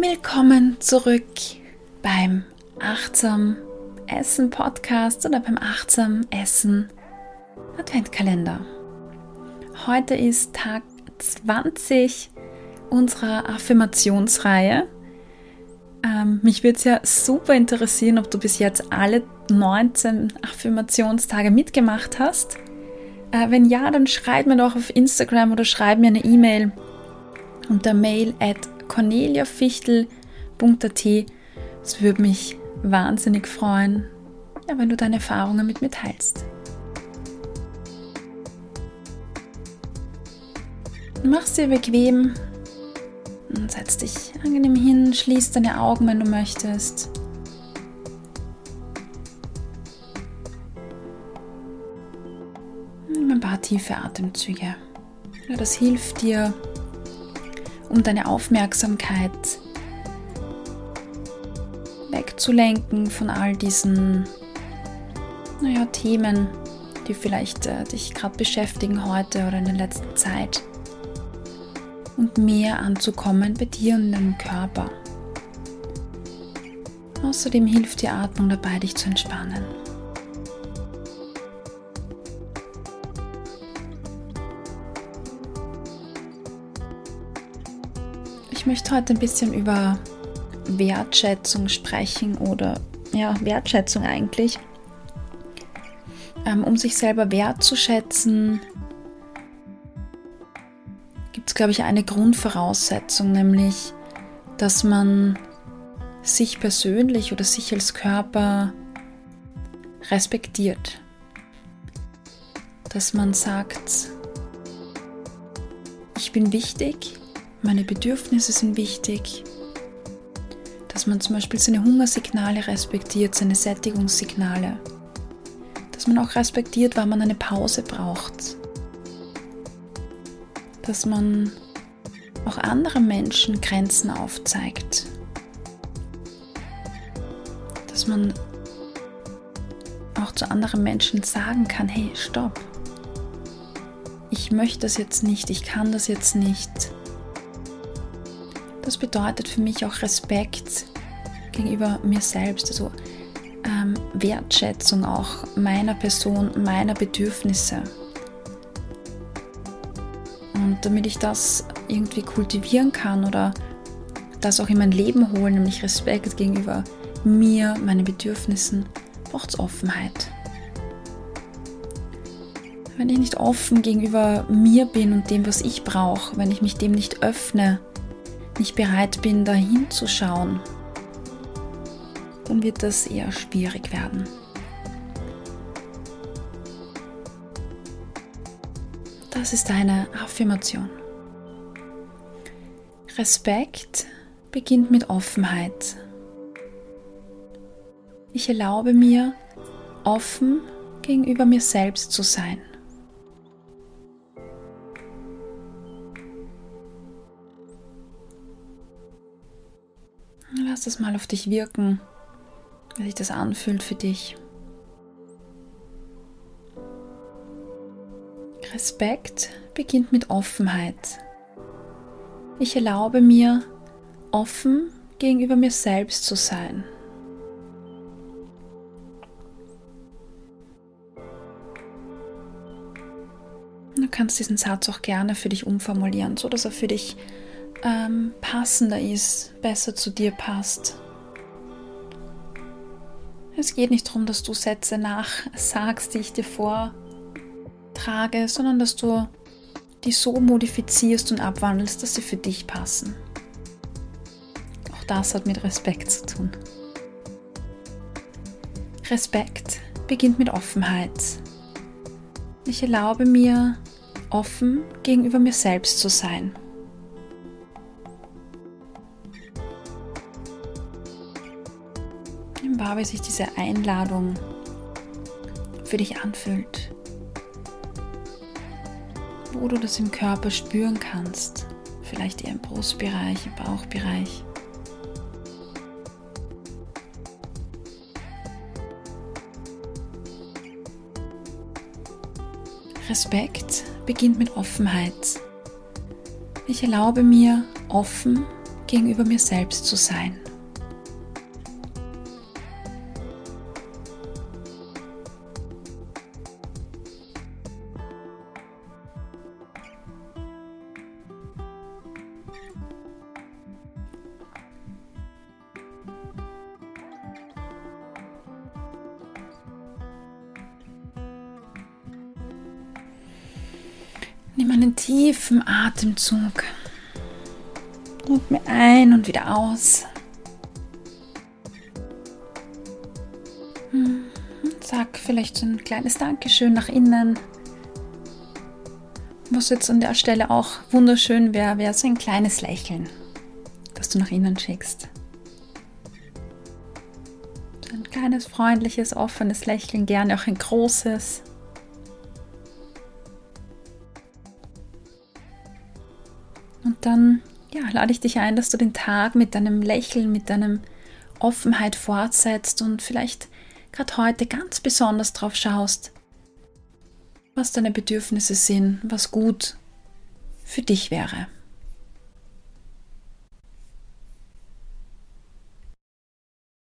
[0.00, 1.24] Willkommen zurück
[2.02, 2.44] beim
[2.78, 3.56] Achtsam
[4.06, 6.88] Essen Podcast oder beim Achtsam Essen
[7.76, 8.60] Adventkalender.
[9.88, 10.84] Heute ist Tag
[11.18, 12.30] 20
[12.90, 14.86] unserer Affirmationsreihe.
[16.04, 22.20] Ähm, mich würde es ja super interessieren, ob du bis jetzt alle 19 Affirmationstage mitgemacht
[22.20, 22.56] hast.
[23.32, 26.70] Äh, wenn ja, dann schreib mir doch auf Instagram oder schreib mir eine E-Mail
[27.68, 31.06] unter mail at corneliafichtel.at.
[31.82, 34.04] Es würde mich wahnsinnig freuen,
[34.68, 36.44] ja, wenn du deine Erfahrungen mit mir teilst.
[41.24, 42.34] Mach es dir bequem
[43.54, 47.10] und setz dich angenehm hin, schließ deine Augen, wenn du möchtest.
[53.08, 54.76] Nimm ein paar tiefe Atemzüge.
[55.48, 56.54] Ja, das hilft dir,
[57.88, 59.58] um deine Aufmerksamkeit
[62.10, 64.24] wegzulenken von all diesen
[65.60, 66.48] naja, Themen,
[67.06, 70.62] die vielleicht äh, dich gerade beschäftigen heute oder in der letzten Zeit.
[72.16, 74.90] Und mehr anzukommen bei dir und deinem Körper.
[77.22, 79.64] Außerdem hilft die Atmung dabei, dich zu entspannen.
[88.68, 89.98] Möchte heute ein bisschen über
[90.66, 92.78] Wertschätzung sprechen oder
[93.14, 94.58] ja, Wertschätzung eigentlich.
[96.44, 98.60] Ähm, um sich selber wertzuschätzen,
[101.32, 103.94] gibt es, glaube ich, eine Grundvoraussetzung, nämlich,
[104.58, 105.38] dass man
[106.20, 108.74] sich persönlich oder sich als Körper
[110.10, 111.00] respektiert.
[112.90, 114.10] Dass man sagt,
[116.18, 117.18] ich bin wichtig,
[117.62, 119.44] meine Bedürfnisse sind wichtig,
[120.88, 124.78] dass man zum Beispiel seine Hungersignale respektiert, seine Sättigungssignale,
[125.92, 128.56] dass man auch respektiert, wann man eine Pause braucht,
[130.82, 131.52] dass man
[132.44, 135.06] auch anderen Menschen Grenzen aufzeigt,
[137.88, 138.32] dass man
[140.20, 142.58] auch zu anderen Menschen sagen kann, hey, stopp,
[144.30, 146.90] ich möchte das jetzt nicht, ich kann das jetzt nicht
[148.88, 150.86] das bedeutet für mich auch Respekt
[151.52, 152.90] gegenüber mir selbst, also
[153.64, 157.82] ähm, Wertschätzung auch meiner Person, meiner Bedürfnisse.
[160.54, 163.52] Und damit ich das irgendwie kultivieren kann oder
[164.40, 166.82] das auch in mein Leben holen, nämlich Respekt gegenüber
[167.24, 168.86] mir, meinen Bedürfnissen,
[169.24, 170.30] braucht es Offenheit.
[172.96, 176.76] Wenn ich nicht offen gegenüber mir bin und dem, was ich brauche, wenn ich mich
[176.76, 177.80] dem nicht öffne,
[178.58, 180.60] nicht bereit bin, da hinzuschauen,
[182.44, 184.24] dann wird das eher schwierig werden.
[189.30, 190.90] Das ist eine Affirmation.
[193.16, 194.06] Respekt
[194.50, 195.96] beginnt mit Offenheit.
[198.32, 199.34] Ich erlaube mir,
[200.04, 200.60] offen
[201.02, 202.60] gegenüber mir selbst zu sein.
[210.78, 212.00] Lass das mal auf dich wirken,
[212.96, 214.36] wie sich das anfühlt für dich.
[218.72, 221.18] Respekt beginnt mit Offenheit.
[222.60, 223.64] Ich erlaube mir,
[224.30, 226.84] offen gegenüber mir selbst zu sein.
[233.96, 237.16] Du kannst diesen Satz auch gerne für dich umformulieren, so dass er für dich
[237.82, 240.98] ähm, passender ist, besser zu dir passt.
[243.56, 246.94] Es geht nicht darum, dass du Sätze nachsagst, die ich dir vortrage,
[248.46, 249.26] sondern dass du
[250.04, 253.16] die so modifizierst und abwandelst, dass sie für dich passen.
[254.92, 256.50] Auch das hat mit Respekt zu tun.
[259.10, 261.20] Respekt beginnt mit Offenheit.
[262.66, 263.78] Ich erlaube mir,
[264.30, 266.52] offen gegenüber mir selbst zu sein.
[272.78, 274.34] Wahr, wie sich diese Einladung
[275.84, 276.94] für dich anfühlt.
[279.52, 281.66] Wo du das im Körper spüren kannst.
[282.02, 284.44] Vielleicht eher im Brustbereich, im Bauchbereich.
[293.08, 295.40] Respekt beginnt mit Offenheit.
[296.66, 298.44] Ich erlaube mir, offen
[298.86, 300.38] gegenüber mir selbst zu sein.
[324.58, 326.64] Nimm einen tiefen Atemzug.
[328.24, 330.04] Atme ein und wieder aus.
[333.92, 334.24] Hm,
[334.80, 337.38] sag vielleicht ein kleines Dankeschön nach innen.
[339.50, 343.08] Was jetzt an der Stelle auch wunderschön wäre, wäre so ein kleines Lächeln,
[343.94, 345.08] das du nach innen schickst.
[347.92, 351.44] Ein kleines, freundliches, offenes Lächeln, gerne auch ein großes.
[356.84, 357.42] Und dann
[357.72, 360.80] ja, lade ich dich ein, dass du den Tag mit deinem Lächeln, mit deinem
[361.38, 363.48] Offenheit fortsetzt und vielleicht
[363.92, 366.12] gerade heute ganz besonders drauf schaust,
[367.54, 369.76] was deine Bedürfnisse sind, was gut
[370.64, 371.48] für dich wäre.